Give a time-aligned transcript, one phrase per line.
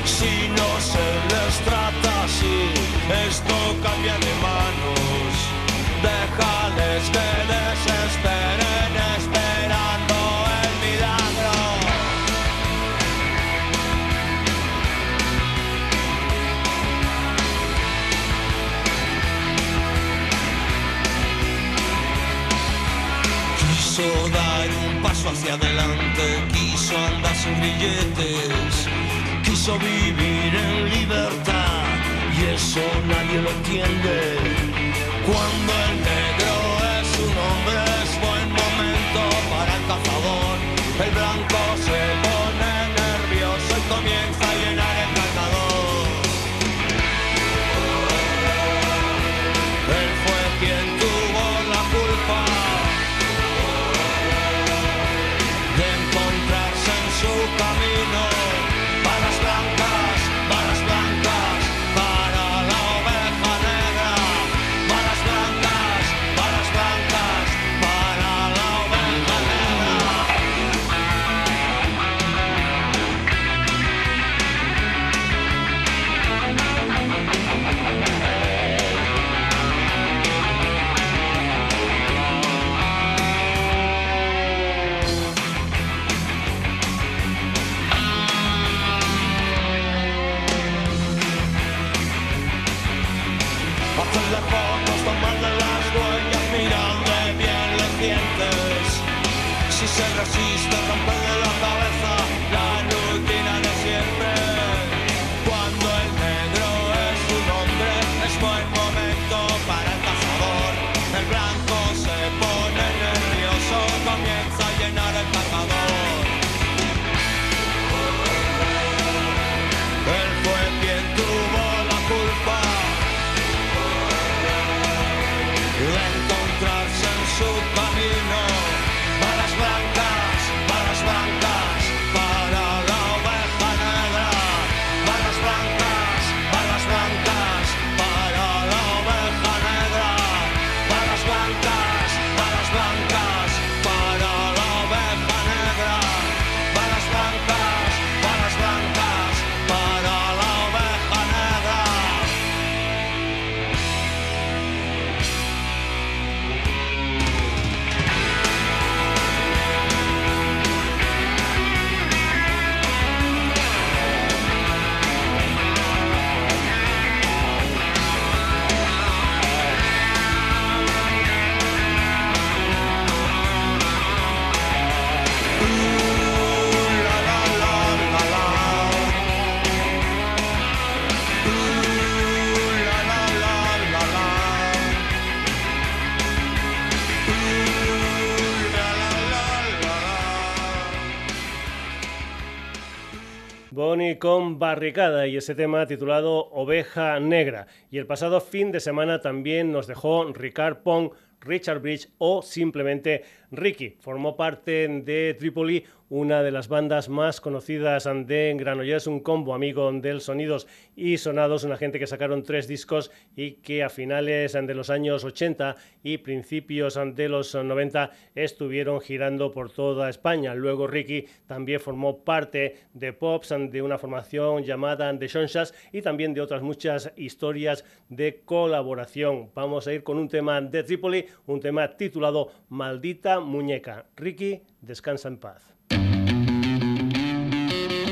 [0.03, 2.67] Si no se les trata así,
[3.29, 4.62] esto cambia de manos.
[23.93, 28.87] Quiso dar un paso hacia adelante, quiso andar sin grilletes,
[29.43, 31.83] quiso vivir en libertad
[32.35, 34.37] y eso nadie lo entiende.
[35.27, 36.52] Cuando el negro
[37.43, 40.57] es un hombre es buen momento para el cazador.
[41.03, 44.52] El blanco se pone nervioso y comienza
[194.59, 197.67] Barricada y ese tema titulado Oveja Negra.
[197.91, 201.11] Y el pasado fin de semana también nos dejó Ricard Pong,
[201.41, 203.97] Richard Bridge o simplemente Ricky.
[203.99, 209.91] Formó parte de Tripoli una de las bandas más conocidas de Granollers, un combo amigo
[209.91, 214.73] del Sonidos y Sonados, una gente que sacaron tres discos y que a finales de
[214.75, 220.53] los años 80 y principios de los 90 estuvieron girando por toda España.
[220.53, 226.35] Luego Ricky también formó parte de Pops, de una formación llamada The Shonshas y también
[226.35, 229.49] de otras muchas historias de colaboración.
[229.55, 234.05] Vamos a ir con un tema de Tripoli, un tema titulado Maldita Muñeca.
[234.15, 235.72] Ricky, descansa en paz.
[235.93, 238.02] Thank you.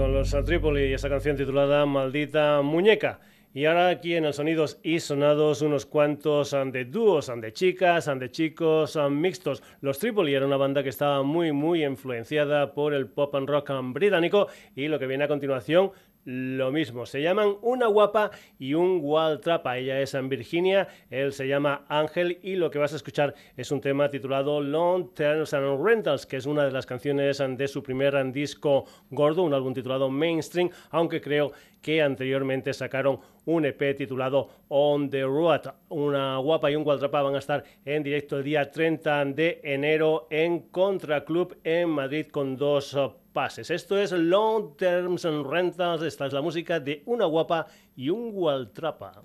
[0.00, 3.18] A Trípoli y esa canción titulada Maldita Muñeca.
[3.52, 8.30] Y ahora aquí en el Sonidos y Sonados unos cuantos de dúos, de chicas, de
[8.30, 9.60] chicos mixtos.
[9.80, 13.72] Los Tripoli era una banda que estaba muy muy influenciada por el pop and rock
[13.92, 15.90] británico y lo que viene a continuación
[16.28, 17.06] lo mismo.
[17.06, 19.02] Se llaman una guapa y un
[19.40, 19.78] Trapa.
[19.78, 23.72] Ella es en Virginia, él se llama Ángel y lo que vas a escuchar es
[23.72, 27.82] un tema titulado Long Terms and Rentals, que es una de las canciones de su
[27.82, 34.48] primer disco gordo, un álbum titulado Mainstream, aunque creo que anteriormente sacaron un EP titulado
[34.68, 35.62] On the Road.
[35.88, 40.26] Una guapa y un Trapa van a estar en directo el día 30 de enero
[40.30, 42.96] en Contra Club en Madrid con dos
[43.56, 46.02] esto es Long Terms and Rentals.
[46.02, 49.22] Esta es la música de una guapa y un gualtrapa.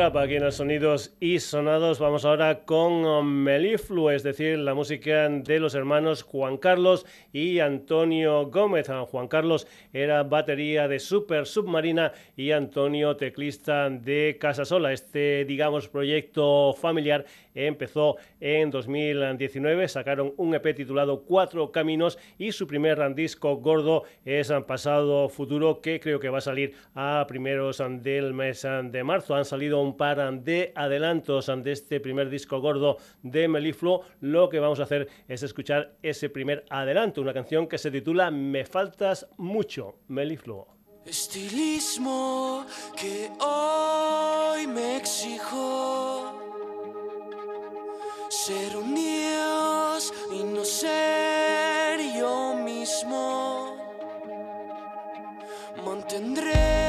[0.00, 1.98] Trap aquí en los sonidos y sonados.
[1.98, 7.04] Vamos ahora con Meliflu, es decir, la música de los hermanos Juan Carlos
[7.34, 8.88] y Antonio Gómez.
[8.88, 14.94] Ah, Juan Carlos era batería de Super Submarina y Antonio teclista de Casa Sola.
[14.94, 22.66] Este, digamos, proyecto familiar empezó en 2019, sacaron un EP titulado Cuatro Caminos y su
[22.66, 28.34] primer disco gordo es Pasado Futuro que creo que va a salir a primeros del
[28.34, 29.34] mes de marzo.
[29.34, 34.02] Han salido un par de adelantos de este primer disco gordo de Melifluo.
[34.20, 38.30] Lo que vamos a hacer es escuchar ese primer adelanto, una canción que se titula
[38.30, 40.68] Me faltas mucho, Melifluo.
[41.06, 42.66] Estilismo
[42.96, 46.49] que hoy me exijo
[48.30, 53.76] ser un dios y no ser yo mismo.
[55.84, 56.79] Mantendré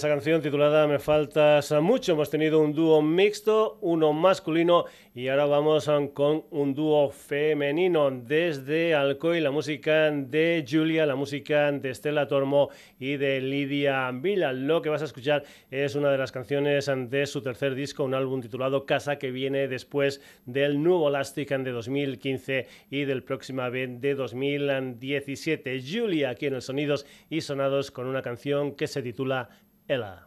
[0.00, 2.12] esa canción titulada Me faltas mucho.
[2.12, 8.94] Hemos tenido un dúo mixto, uno masculino y ahora vamos con un dúo femenino desde
[8.94, 14.54] Alcoy, la música de Julia, la música de Estela Tormo y de Lidia Vila.
[14.54, 18.14] Lo que vas a escuchar es una de las canciones de su tercer disco, un
[18.14, 24.00] álbum titulado Casa que viene después del nuevo Elastic de 2015 y del próximo vez
[24.00, 25.82] de 2017.
[25.86, 29.50] Julia aquí en el Sonidos y Sonados con una canción que se titula
[29.90, 30.22] Ella.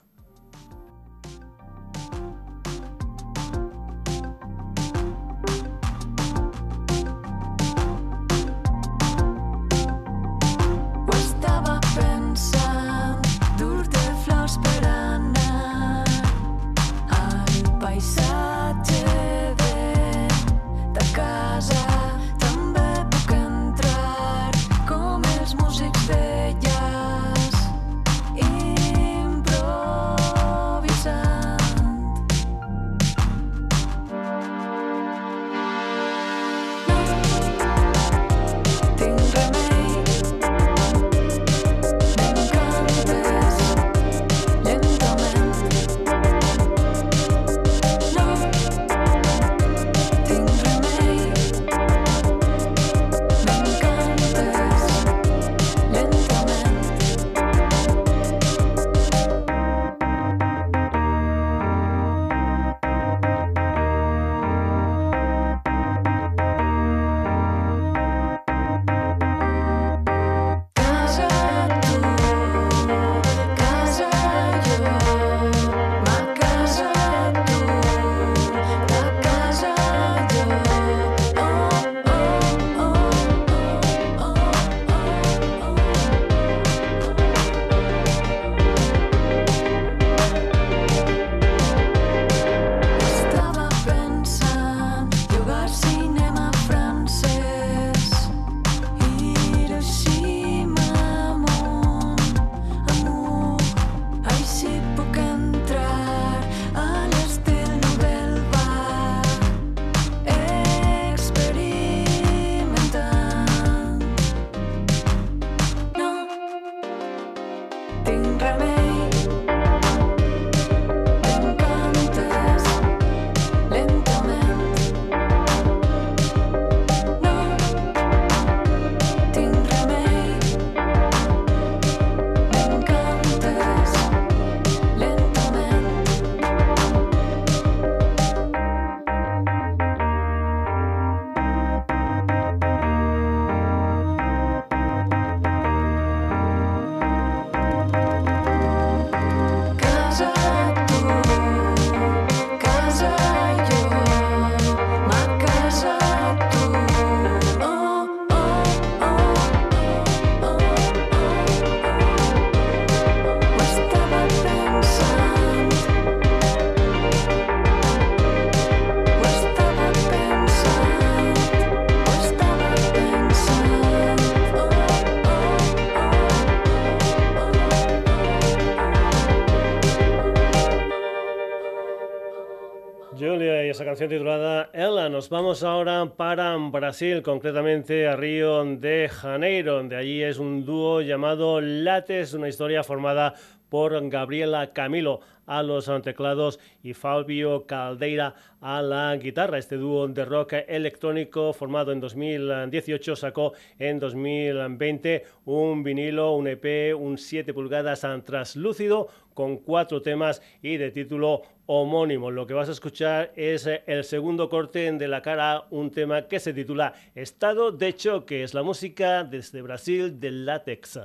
[184.07, 185.09] Titulada Ella.
[185.09, 189.81] Nos vamos ahora para Brasil, concretamente a Río de Janeiro.
[189.83, 193.33] De allí es un dúo llamado Lates, una historia formada
[193.73, 199.57] por Gabriela Camilo a los teclados y Fabio Caldeira a la guitarra.
[199.57, 206.95] Este dúo de rock electrónico formado en 2018 sacó en 2020 un vinilo, un EP,
[206.95, 212.29] un 7 pulgadas translúcido con cuatro temas y de título homónimo.
[212.29, 216.39] Lo que vas a escuchar es el segundo corte de la cara, un tema que
[216.39, 218.43] se titula Estado de choque.
[218.43, 220.99] Es la música desde Brasil de Látex.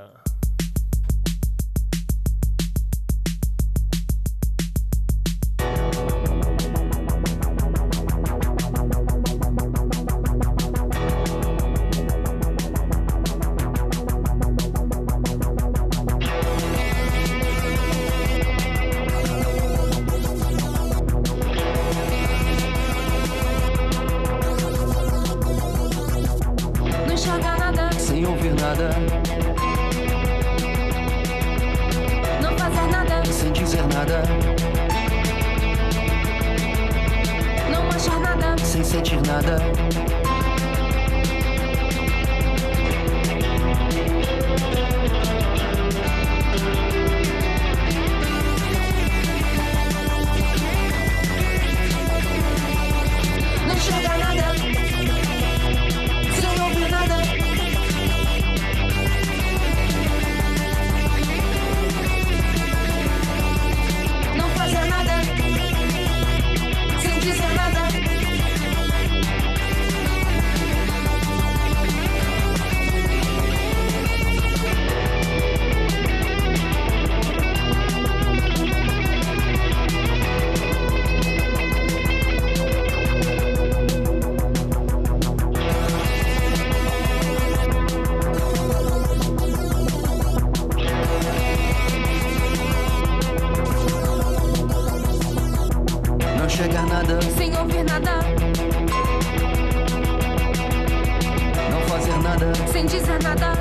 [102.28, 102.52] Nada.
[102.70, 103.52] Sem dizer nada.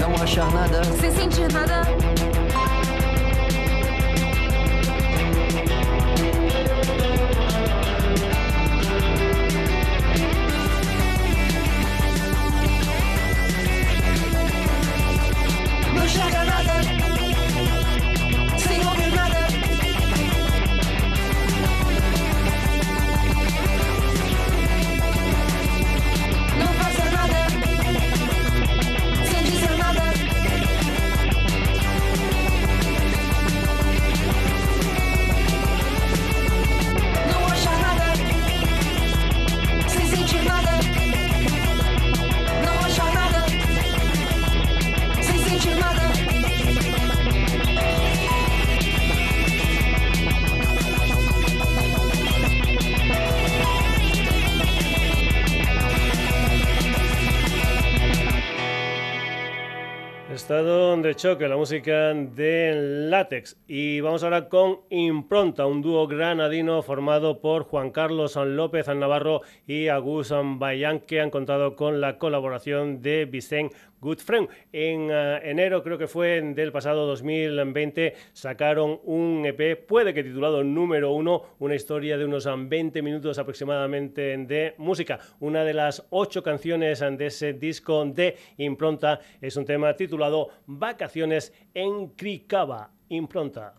[0.00, 0.84] Não achar nada.
[0.84, 2.13] Sem sentir nada.
[60.44, 63.56] Estado de choque, la música de Látex.
[63.66, 69.88] Y vamos ahora con Impronta, un dúo granadino formado por Juan Carlos López Navarro y
[69.88, 74.48] Agus Bayán, que han contado con la colaboración de Vicente Good Friend.
[74.70, 80.62] En eh, enero, creo que fue del pasado 2020, sacaron un EP, puede que titulado
[80.62, 85.18] número uno, una historia de unos 20 minutos aproximadamente de música.
[85.40, 91.52] Una de las ocho canciones de ese disco de impronta es un tema titulado Vacaciones
[91.72, 92.90] en Cricaba.
[93.08, 93.74] Impronta.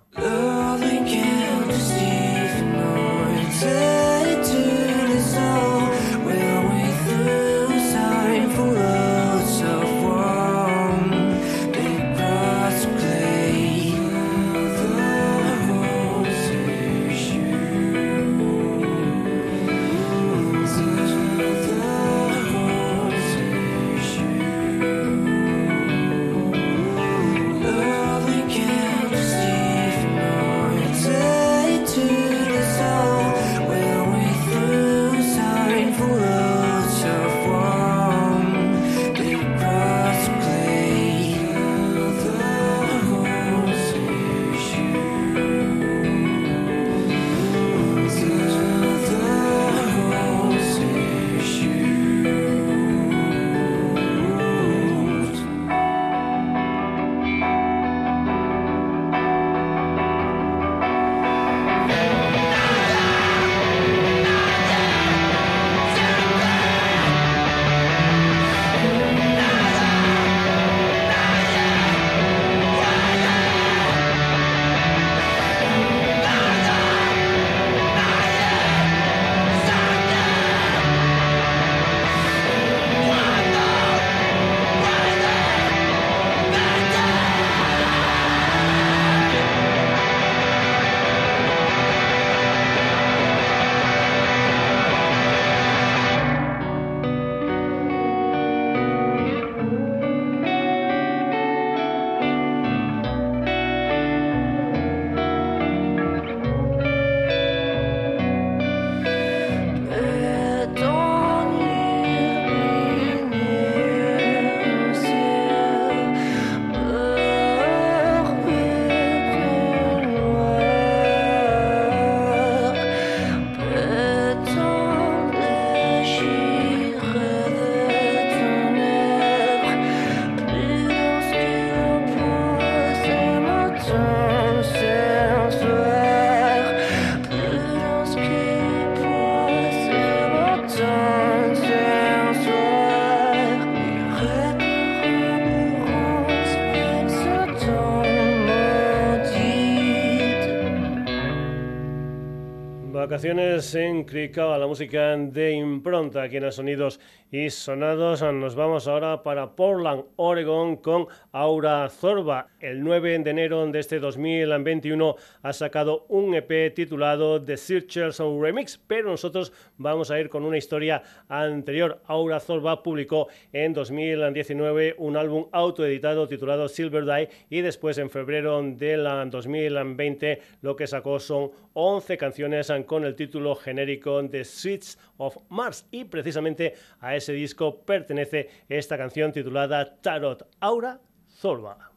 [153.75, 156.99] En Cricaba, la música de impronta aquí en Sonidos
[157.31, 158.21] y Sonados.
[158.21, 162.47] Nos vamos ahora para Portland, Oregon, con Aura Zorba.
[162.59, 168.77] El 9 de enero de este 2021 ha sacado un EP titulado The Searchers Remix,
[168.77, 172.01] pero nosotros vamos a ir con una historia anterior.
[172.05, 178.61] Aura Zorba publicó en 2019 un álbum autoeditado titulado Silver Die y después en febrero
[178.61, 185.37] del 2020 lo que sacó son 11 canciones con el título genérico The Switch of
[185.49, 186.73] Mars y precisamente
[187.15, 190.99] a ese disco pertenece esta canción titulada Tarot Aura
[191.29, 191.91] Zorba.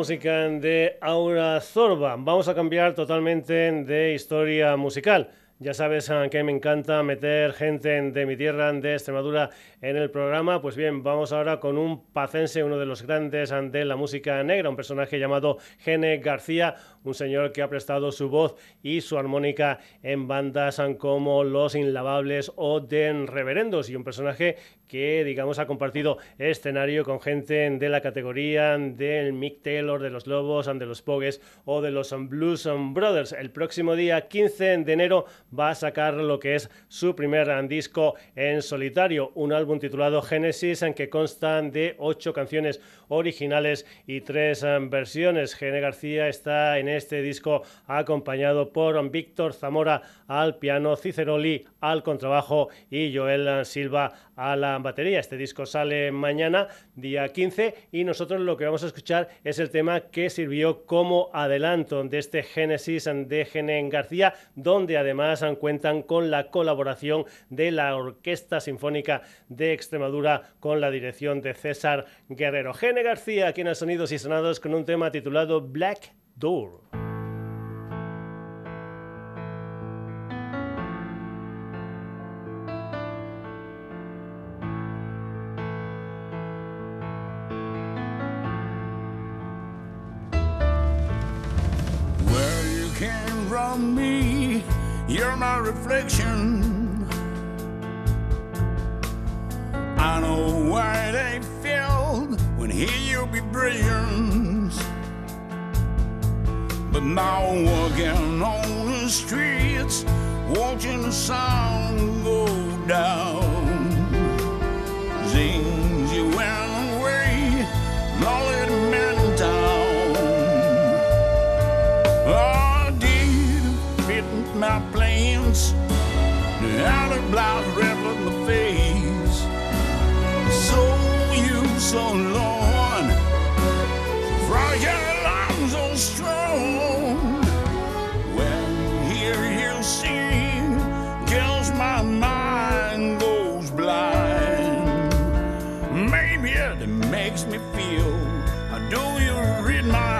[0.00, 2.16] Música de Aura Zorba.
[2.16, 5.28] Vamos a cambiar totalmente de historia musical.
[5.58, 9.50] Ya sabes que me encanta meter gente de mi tierra, de Extremadura,
[9.82, 10.62] en el programa.
[10.62, 14.70] Pues bien, vamos ahora con un pacense, uno de los grandes de la música negra,
[14.70, 19.78] un personaje llamado Gene García, un señor que ha prestado su voz y su armónica
[20.02, 24.56] en bandas como Los Inlavables o Den Reverendos, y un personaje
[24.90, 30.26] que, digamos, ha compartido escenario con gente de la categoría del Mick Taylor, de los
[30.26, 33.32] Lobos, de los Pogues o de los Blues Brothers.
[33.32, 38.16] El próximo día 15 de enero va a sacar lo que es su primer disco
[38.34, 44.62] en solitario, un álbum titulado Genesis, en que constan de ocho canciones originales y tres
[44.64, 45.54] eh, versiones.
[45.54, 52.68] Gene García está en este disco acompañado por Víctor Zamora al piano, Ciceroli al contrabajo
[52.90, 55.20] y Joel Silva a la batería.
[55.20, 59.70] Este disco sale mañana, día 15, y nosotros lo que vamos a escuchar es el
[59.70, 66.30] tema que sirvió como adelanto de este Génesis de Gene García, donde además cuentan con
[66.30, 72.74] la colaboración de la Orquesta Sinfónica de Extremadura con la dirección de César Guerrero.
[72.74, 76.80] Gene García, aquí en Sonidos y Sonados, con un tema titulado Black Door.
[93.78, 94.62] Me,
[95.08, 97.06] you're my reflection.
[99.96, 104.29] I know why they felt when here you'll be brilliant.
[106.92, 110.04] But now I'm walking on the streets,
[110.48, 112.46] watching the sun go
[112.88, 113.42] down.
[115.28, 117.64] Zings, you went away,
[118.20, 120.16] lonely man down.
[122.26, 123.62] Oh, did
[124.06, 124.24] fit
[124.56, 125.72] my plans.
[126.60, 129.38] The outer blouse red in the face.
[130.66, 130.80] So
[131.32, 132.59] you so long.
[141.80, 145.14] My mind goes blind.
[146.10, 148.12] Maybe it makes me feel.
[148.94, 150.19] Do you read my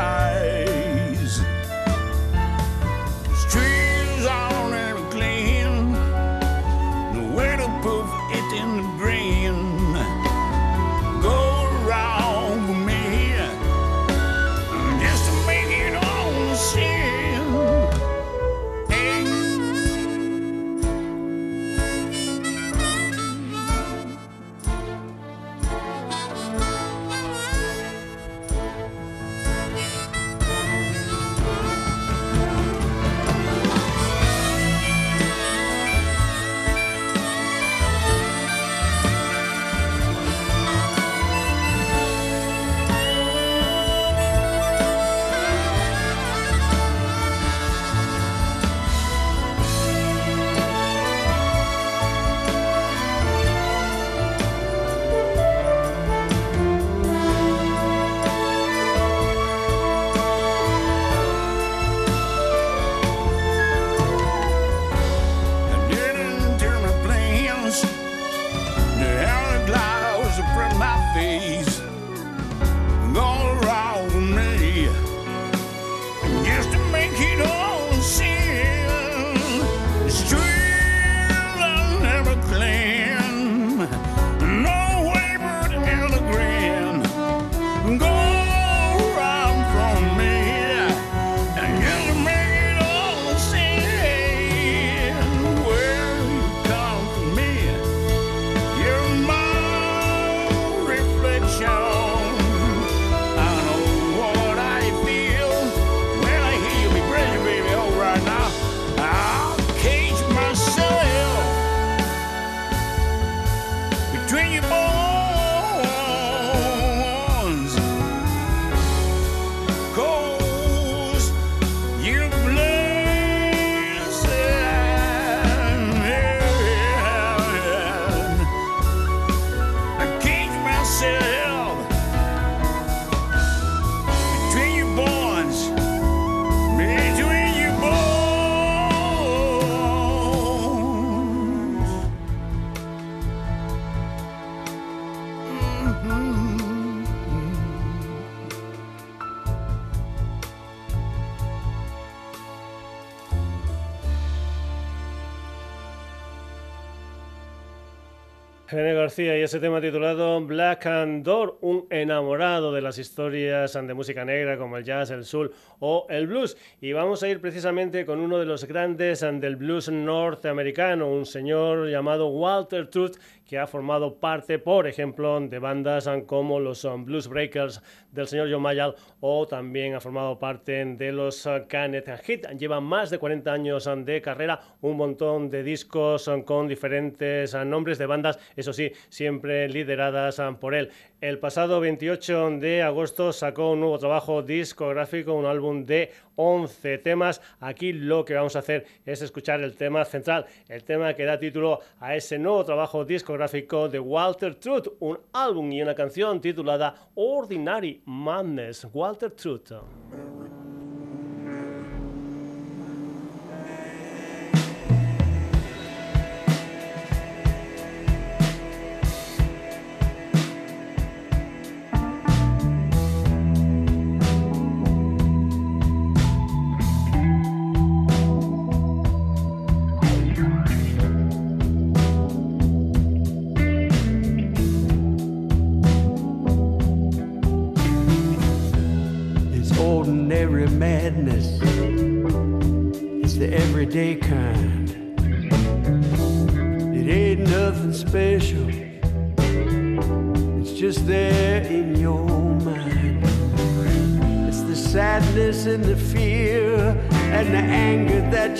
[159.18, 164.56] Y ese tema titulado Black and Door, un enamorado de las historias de música negra
[164.56, 166.56] como el jazz, el soul o el blues.
[166.80, 171.88] Y vamos a ir precisamente con uno de los grandes del blues norteamericano, un señor
[171.88, 173.16] llamado Walter Truth,
[173.50, 177.82] que ha formado parte, por ejemplo, de bandas como los Blues Breakers
[178.12, 182.46] del señor John Mayall o también ha formado parte de los Canet Hit.
[182.50, 188.06] Lleva más de 40 años de carrera, un montón de discos con diferentes nombres de
[188.06, 190.92] bandas eso sí, siempre lideradas por él.
[191.20, 197.42] El pasado 28 de agosto sacó un nuevo trabajo discográfico, un álbum de 11 temas.
[197.60, 201.38] Aquí lo que vamos a hacer es escuchar el tema central, el tema que da
[201.38, 207.10] título a ese nuevo trabajo discográfico de Walter Truth, un álbum y una canción titulada
[207.14, 208.86] Ordinary Madness.
[208.90, 209.72] Walter Truth.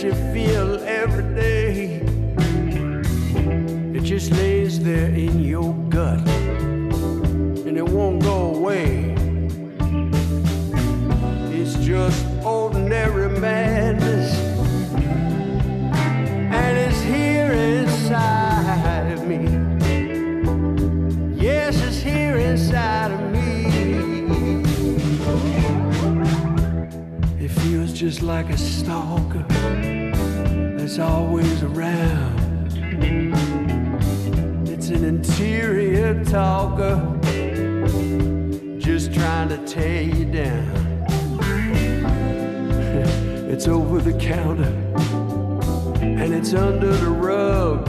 [0.02, 2.00] You feel every day.
[3.94, 6.26] It just lays there in your gut
[7.66, 9.14] and it won't go away.
[11.52, 13.99] It's just ordinary madness
[28.00, 29.44] just like a stalker
[30.78, 32.72] that's always around.
[34.66, 36.96] It's an interior talker
[38.78, 41.04] just trying to tear you down.
[43.52, 44.72] it's over the counter
[46.00, 47.86] and it's under the rug.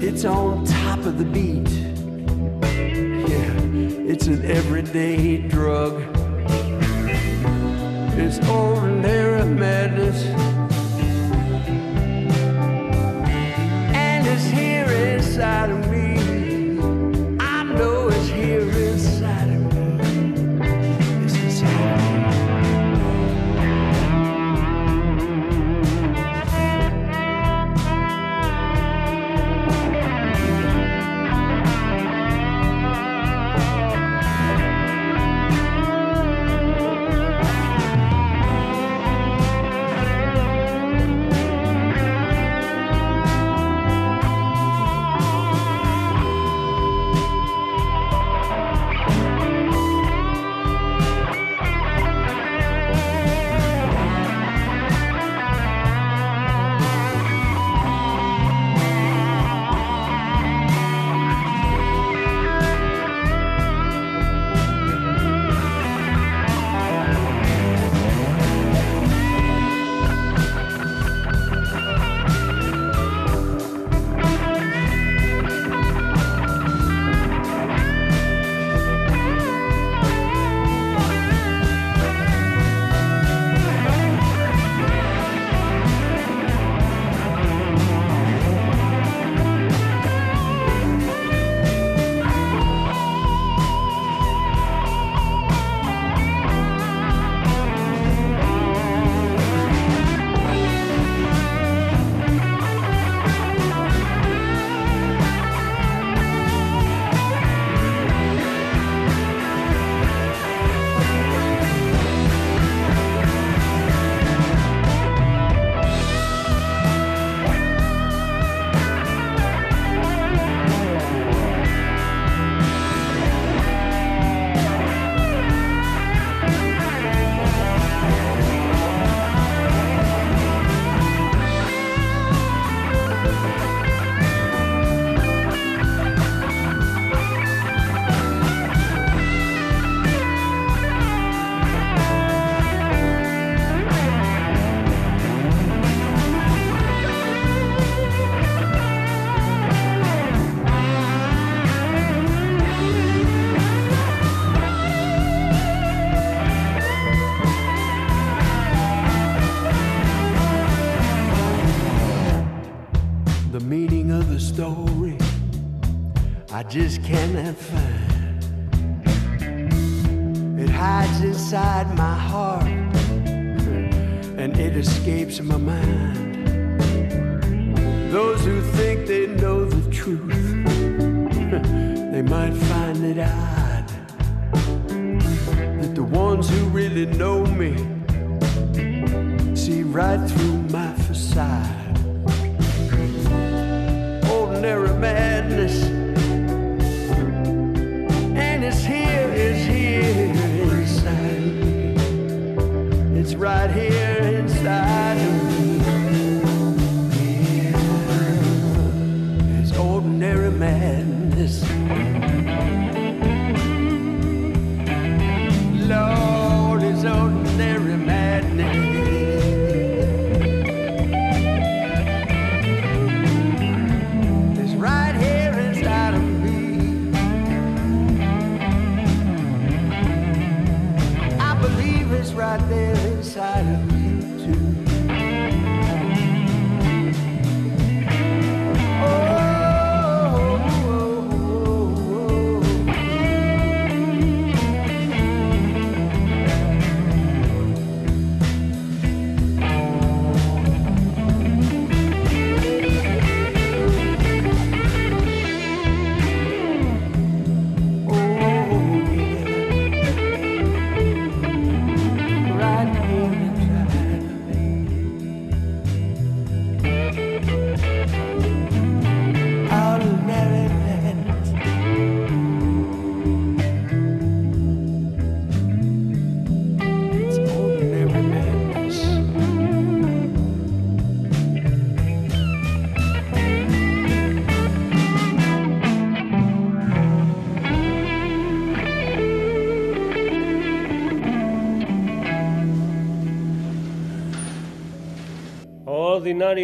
[0.00, 1.68] It's on top of the beat.
[3.28, 3.52] Yeah,
[4.08, 6.19] it's an everyday drug.
[8.22, 10.24] It's ordinary madness.
[13.94, 15.89] And it's here inside of me.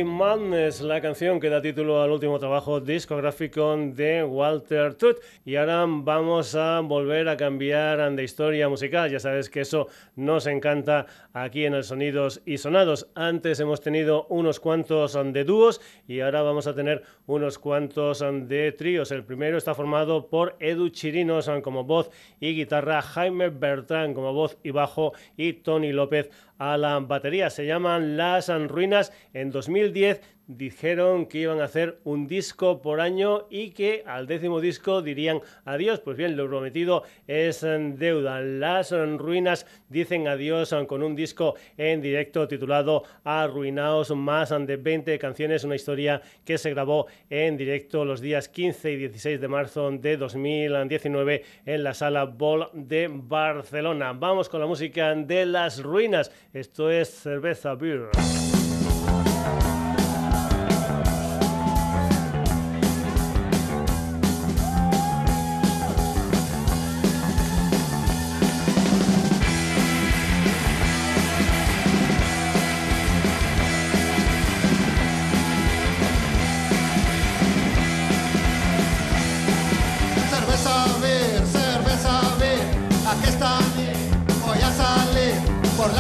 [0.03, 5.19] Ordinary Madness, la canción que da título al último trabajo discográfico de Walter Tooth.
[5.45, 9.11] Y ahora vamos a volver a cambiar de historia musical.
[9.11, 9.87] Ya sabes que eso
[10.17, 13.09] nos encanta aquí en el Sonidos y Sonados.
[13.15, 18.73] Antes hemos tenido unos cuantos de dúos y ahora vamos a tener unos cuantos de
[18.73, 19.13] tríos.
[19.13, 22.11] El primero está formado por Edu Chirinos como voz
[22.41, 27.51] y guitarra, Jaime Bertrán como voz y bajo y Tony López a la batería.
[27.51, 29.13] Se llaman Las Ruinas.
[29.33, 34.61] En 2010 dijeron que iban a hacer un disco por año y que al décimo
[34.61, 36.01] disco dirían adiós.
[36.01, 38.41] Pues bien, lo prometido es en deuda.
[38.41, 45.65] Las Ruinas dicen adiós con un disco en directo titulado Arruinaos, más de 20 canciones,
[45.65, 50.17] una historia que se grabó en directo los días 15 y 16 de marzo de
[50.17, 54.13] 2019 en la sala Ball de Barcelona.
[54.13, 56.31] Vamos con la música de Las Ruinas.
[56.53, 58.09] Esto es Cerveza Beer.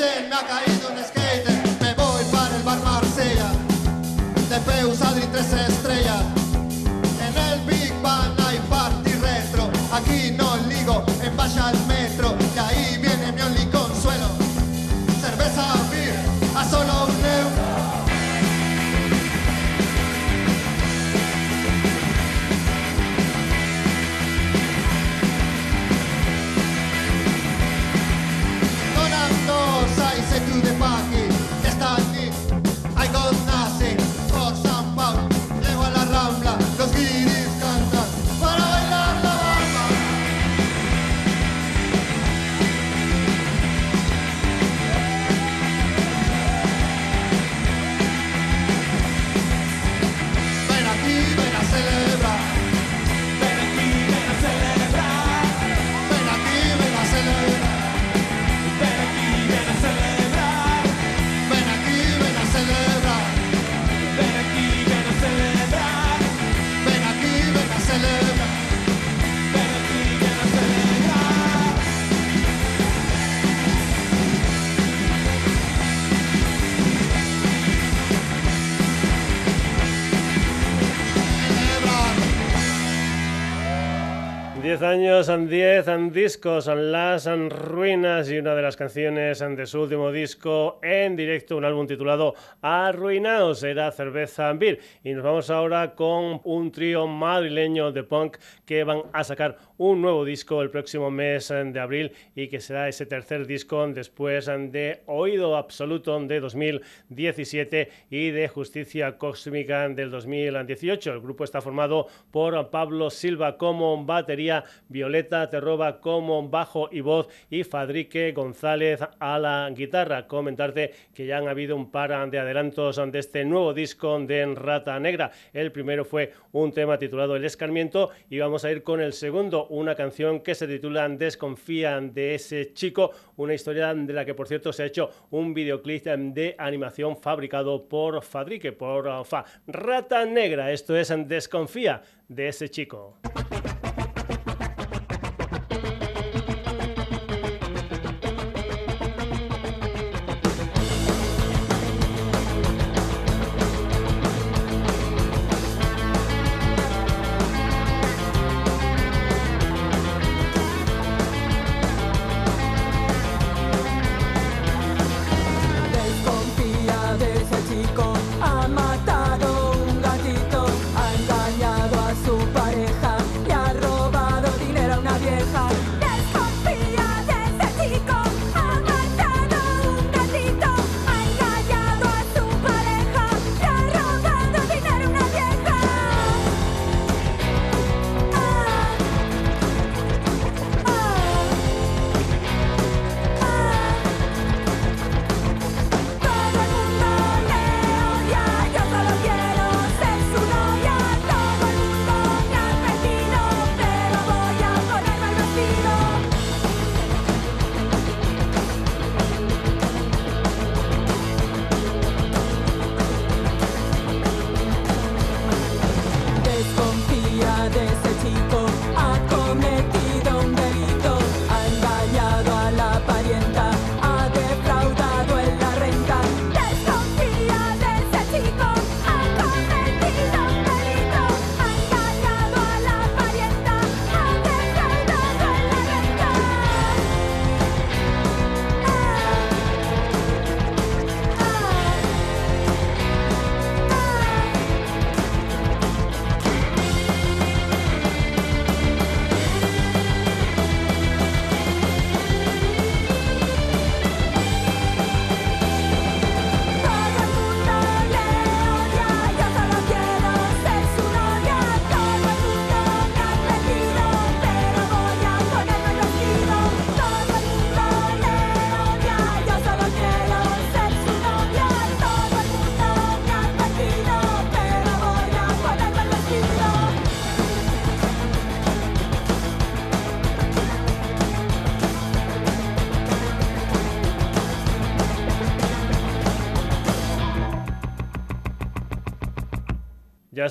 [0.00, 1.60] Oye, me ha caído un skater.
[1.82, 3.52] Me voy para el bar Marsella.
[4.48, 6.22] De Peus Adri tres estrellas.
[7.20, 9.70] En el Big Bang hay party retro.
[9.92, 10.49] Aquí no
[84.80, 90.80] 10 años, 10 discos, las ruinas y una de las canciones de su último disco
[90.82, 94.80] en directo, un álbum titulado Arruinaos, era Cerveza Beer.
[95.04, 100.02] Y nos vamos ahora con un trío madrileño de punk que van a sacar un
[100.02, 105.00] nuevo disco el próximo mes de abril y que será ese tercer disco después de
[105.06, 111.14] Oído Absoluto de 2017 y de Justicia Cósmica del 2018.
[111.14, 117.28] El grupo está formado por Pablo Silva como batería, Violeta Terroba como bajo y voz
[117.48, 120.26] y Fadrique González a la guitarra.
[120.26, 125.00] Comentarte que ya han habido un par de adelantos de este nuevo disco de Rata
[125.00, 125.30] Negra.
[125.54, 129.68] El primero fue un tema titulado El Escarmiento y vamos a ir con el segundo,
[129.70, 134.46] una canción que se titula Desconfían de ese chico, una historia de la que por
[134.46, 139.44] cierto se ha hecho un videoclip de animación fabricado por Fadrique, por Fa.
[139.66, 143.18] Rata Negra, esto es Desconfía de ese chico.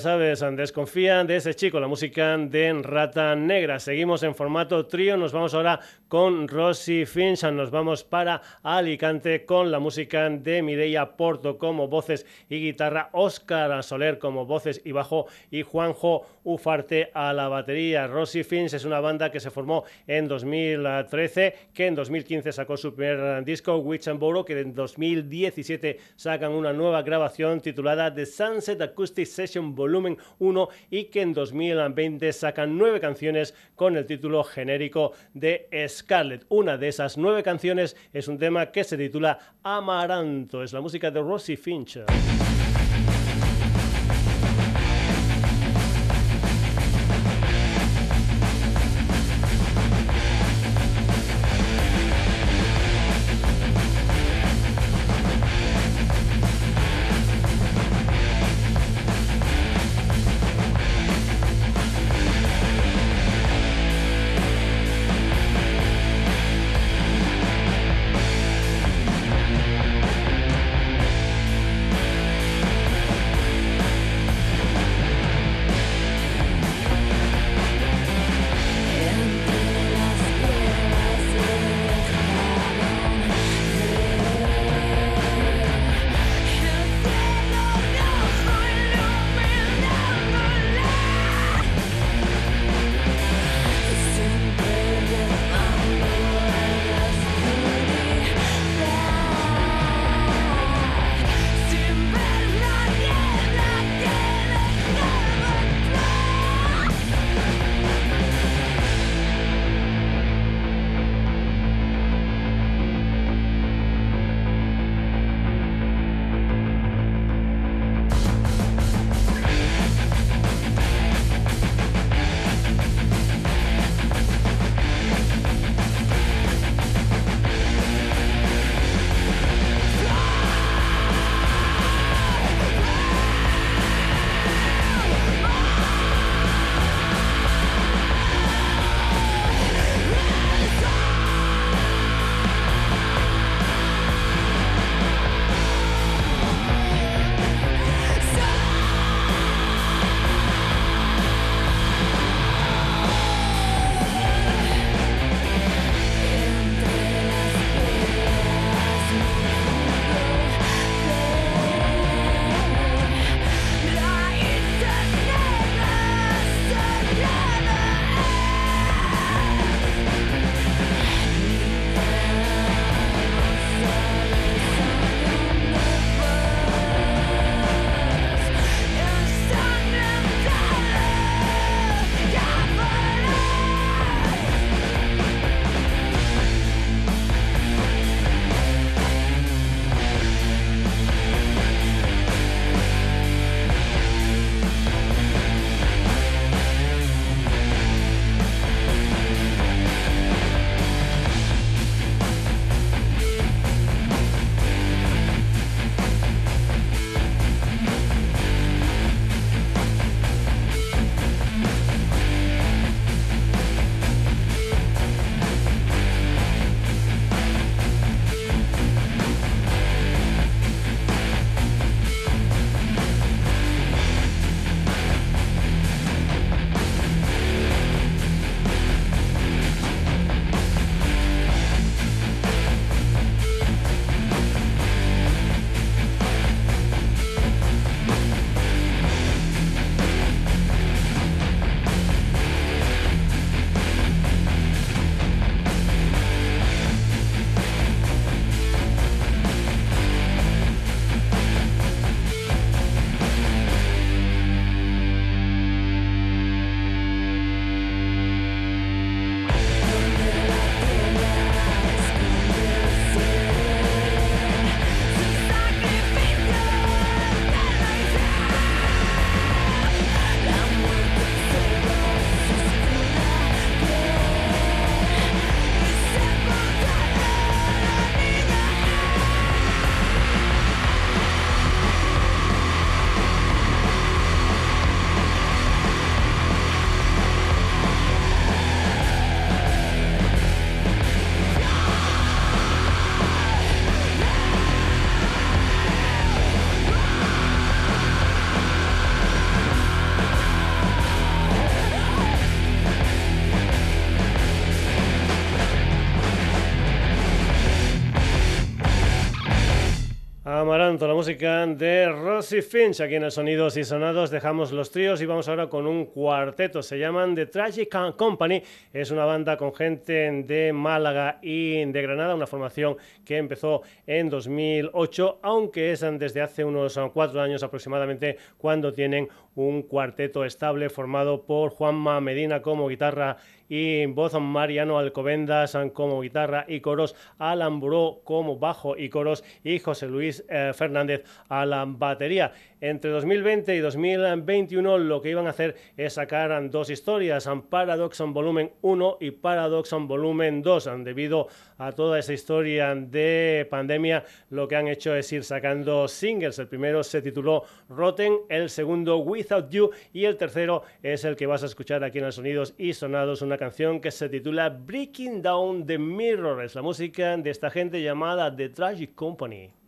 [0.00, 3.78] Sabes, desconfían de ese chico, la música de Rata Negra.
[3.78, 9.70] Seguimos en formato trío, nos vamos ahora con Rosy Finch, nos vamos para Alicante con
[9.70, 15.26] la música de Mireia Porto como voces y guitarra, Óscar Soler como voces y bajo
[15.50, 18.06] y Juanjo Ufarte a la batería.
[18.06, 22.94] Rosy Finch es una banda que se formó en 2013, que en 2015 sacó su
[22.94, 29.26] primer disco, Witch and que en 2017 sacan una nueva grabación titulada The Sunset Acoustic
[29.26, 35.68] Session volumen 1 y que en 2020 sacan nueve canciones con el título genérico de
[35.88, 36.46] Scarlet.
[36.48, 41.10] Una de esas nueve canciones es un tema que se titula Amaranto, es la música
[41.10, 42.06] de Rosie Fincher.
[311.00, 314.28] Tanto la música de Rosy Finch aquí en el Sonidos y Sonados.
[314.28, 316.82] Dejamos los tríos y vamos ahora con un cuarteto.
[316.82, 318.62] Se llaman The Tragic Company.
[318.92, 324.28] Es una banda con gente de Málaga y de Granada, una formación que empezó en
[324.28, 331.46] 2008, aunque es desde hace unos cuatro años aproximadamente cuando tienen un cuarteto estable formado
[331.46, 333.38] por Juanma Medina como guitarra
[333.70, 339.78] y voz Mariano Alcobendas como guitarra y coros, Alan Buró como bajo y coros y
[339.78, 342.52] José Luis eh, Fernández a la batería.
[342.82, 348.72] Entre 2020 y 2021 lo que iban a hacer es sacar dos historias, Paradox Volumen
[348.80, 350.90] 1 y Paradox Volumen 2.
[351.04, 356.58] Debido a toda esa historia de pandemia, lo que han hecho es ir sacando singles.
[356.58, 361.46] El primero se tituló Rotten, el segundo Without You y el tercero es el que
[361.46, 365.42] vas a escuchar aquí en los Sonidos y Sonados, una canción que se titula Breaking
[365.42, 366.64] Down the Mirror.
[366.64, 369.79] Es la música de esta gente llamada The Tragic Company.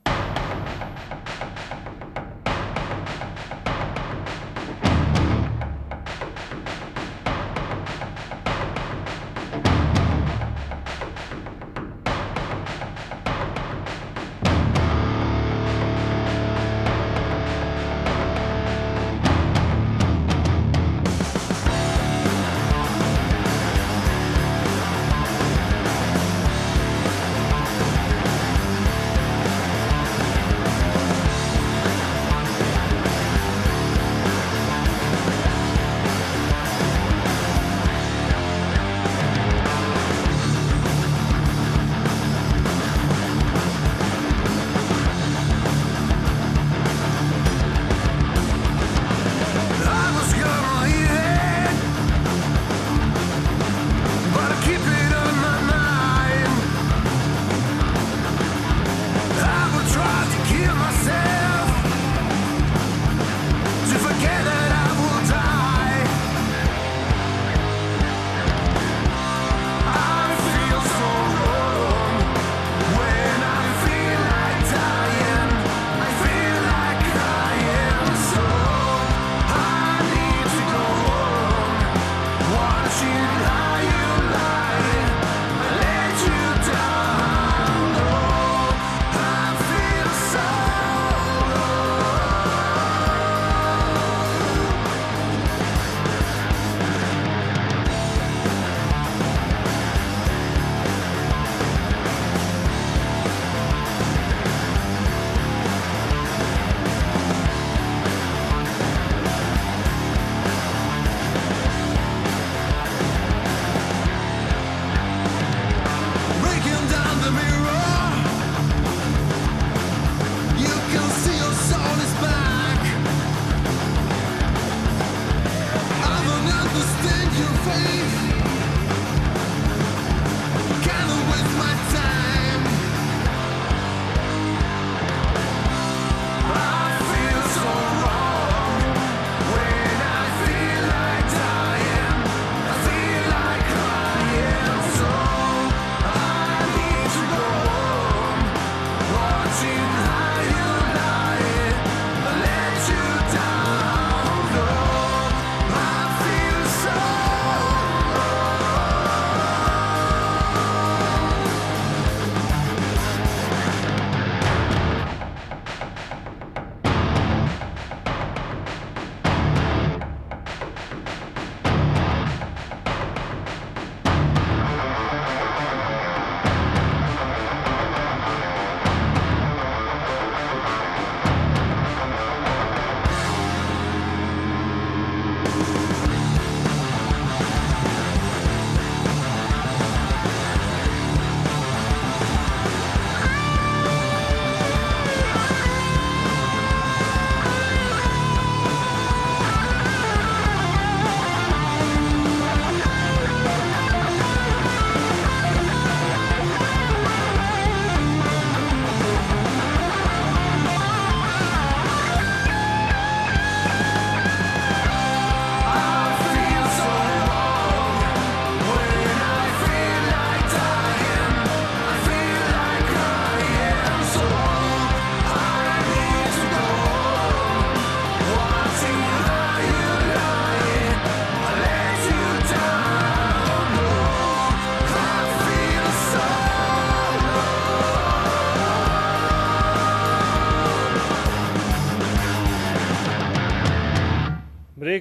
[149.65, 150.02] in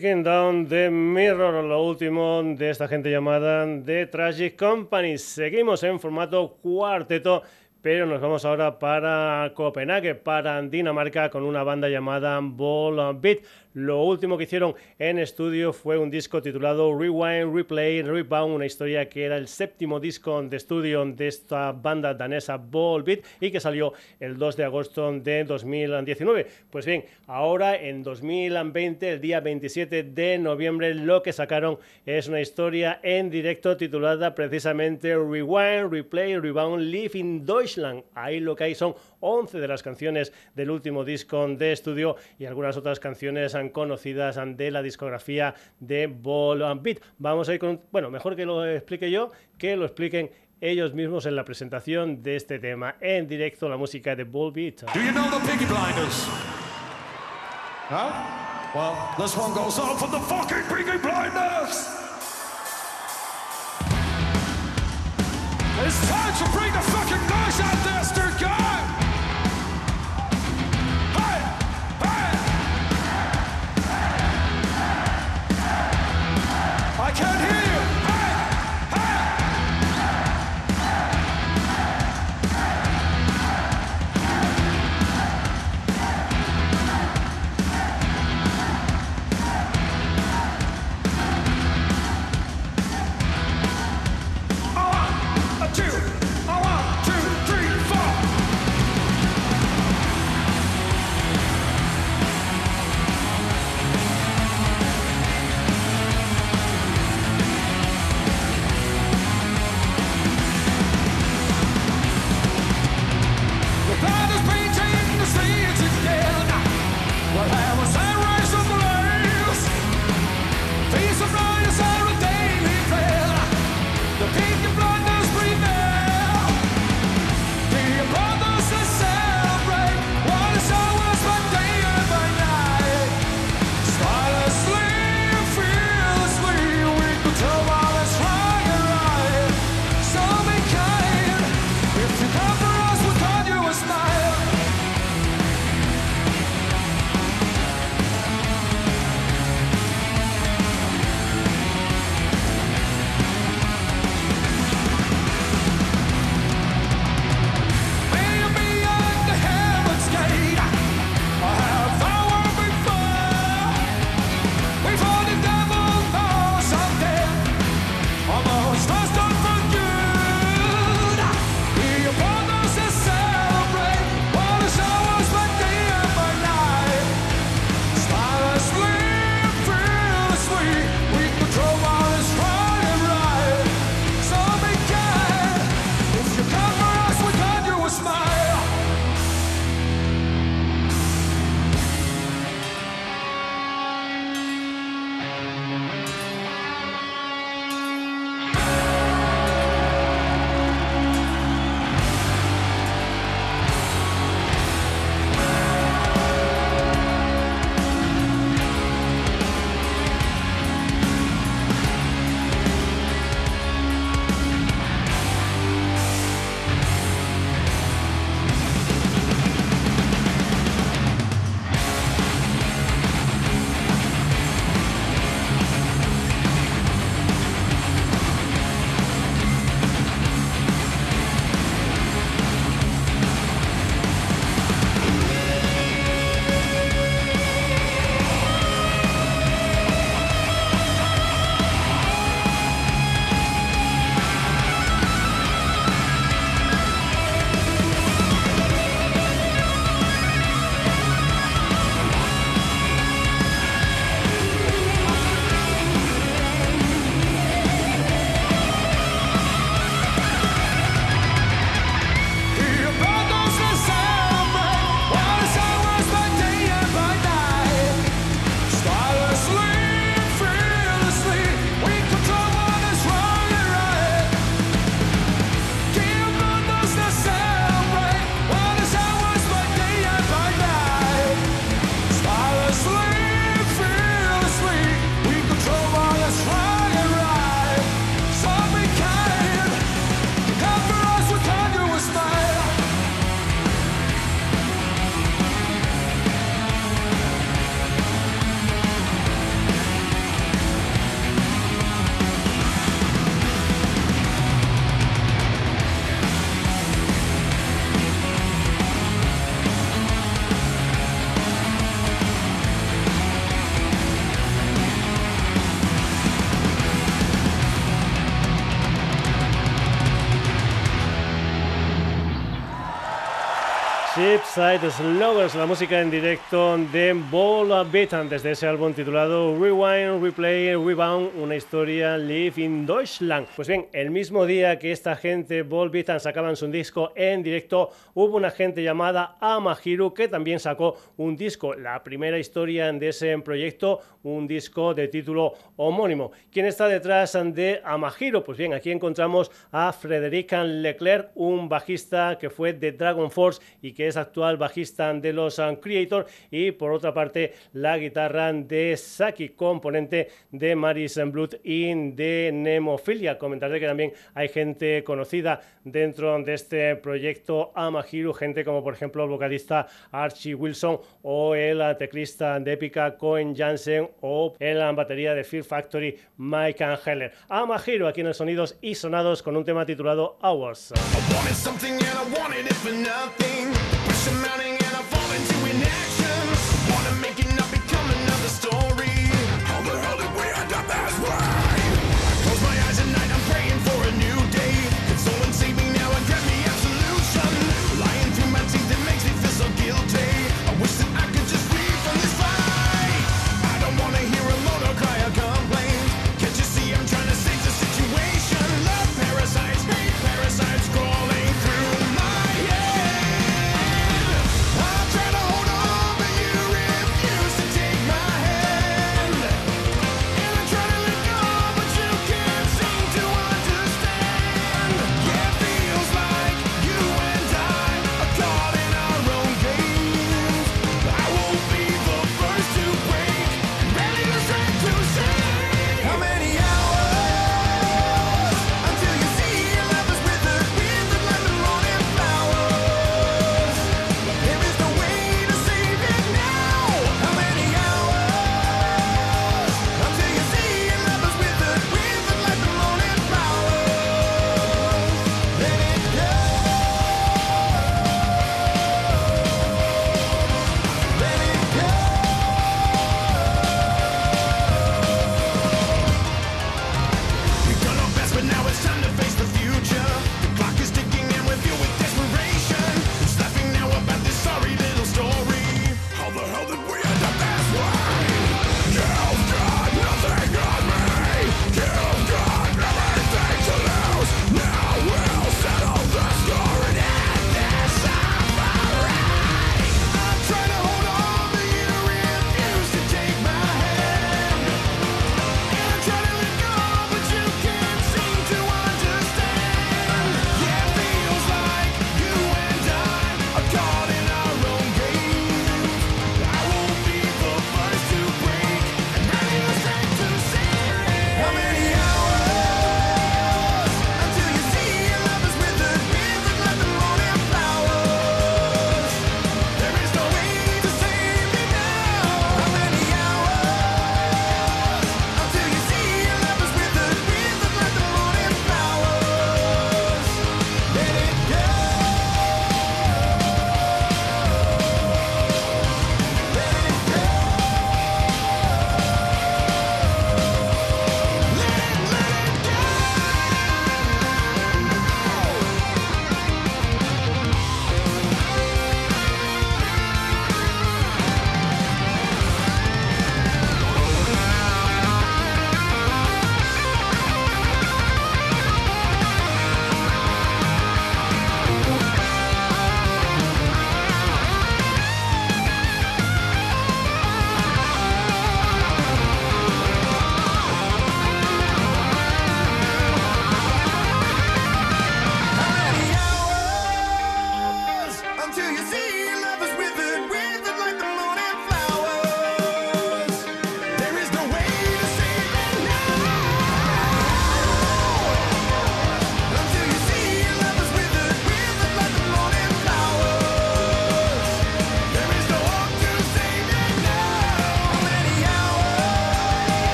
[0.00, 5.18] Breaking Down the Mirror, lo último de esta gente llamada The Tragic Company.
[5.18, 7.42] Seguimos en formato cuarteto
[7.82, 13.40] pero nos vamos ahora para Copenhague, para Dinamarca, con una banda llamada Ball Beat.
[13.72, 19.08] Lo último que hicieron en estudio fue un disco titulado Rewind, Replay, Rebound, una historia
[19.08, 23.92] que era el séptimo disco de estudio de esta banda danesa Beat y que salió
[24.18, 26.46] el 2 de agosto de 2019.
[26.68, 32.40] Pues bien, ahora en 2020, el día 27 de noviembre, lo que sacaron es una
[32.40, 38.02] historia en directo titulada precisamente Rewind, Replay, Rebound, Live in Deutschland.
[38.14, 42.46] Ahí lo que hay son 11 de las canciones del último disco de estudio y
[42.46, 46.98] algunas otras canciones conocidas de la discografía de Ball and Beat.
[47.18, 51.26] Vamos a ir con, bueno, mejor que lo explique yo, que lo expliquen ellos mismos
[51.26, 54.82] en la presentación de este tema en directo la música de Ball Beat.
[54.92, 56.26] Do you know the Piggy Blinders?
[57.88, 58.12] Huh?
[58.74, 61.99] Well, this one goes on for the fucking Piggy Blinders.
[324.16, 330.74] Shipside Slowers, la música en directo de Ball Beaten desde ese álbum titulado Rewind, Replay,
[330.74, 333.46] Rebound, una historia live in Deutschland.
[333.54, 337.90] Pues bien, el mismo día que esta gente Ball Beaten sacaban su disco en directo,
[338.14, 343.38] hubo una gente llamada Amahiru que también sacó un disco, la primera historia de ese
[343.38, 346.32] proyecto, un disco de título homónimo.
[346.50, 348.42] ¿Quién está detrás de Amahiru?
[348.42, 353.92] Pues bien, aquí encontramos a Frederic Leclerc, un bajista que fue de Dragon Force y
[353.92, 358.96] que es actual bajista de los um, Creator, y por otra parte la guitarra de
[358.96, 363.38] Saki, componente de Maris Blood y de Nemofilia.
[363.38, 369.24] Comentaré que también hay gente conocida dentro de este proyecto Amahiru, gente como por ejemplo
[369.24, 375.44] el vocalista Archie Wilson o el teclista de Epica Cohen Jansen o el batería de
[375.44, 377.32] Fear Factory Mike Heller.
[377.48, 380.92] Amahiru aquí en el Sonidos y Sonados con un tema titulado Hours.
[383.10, 383.89] mounting
[384.28, 384.79] and I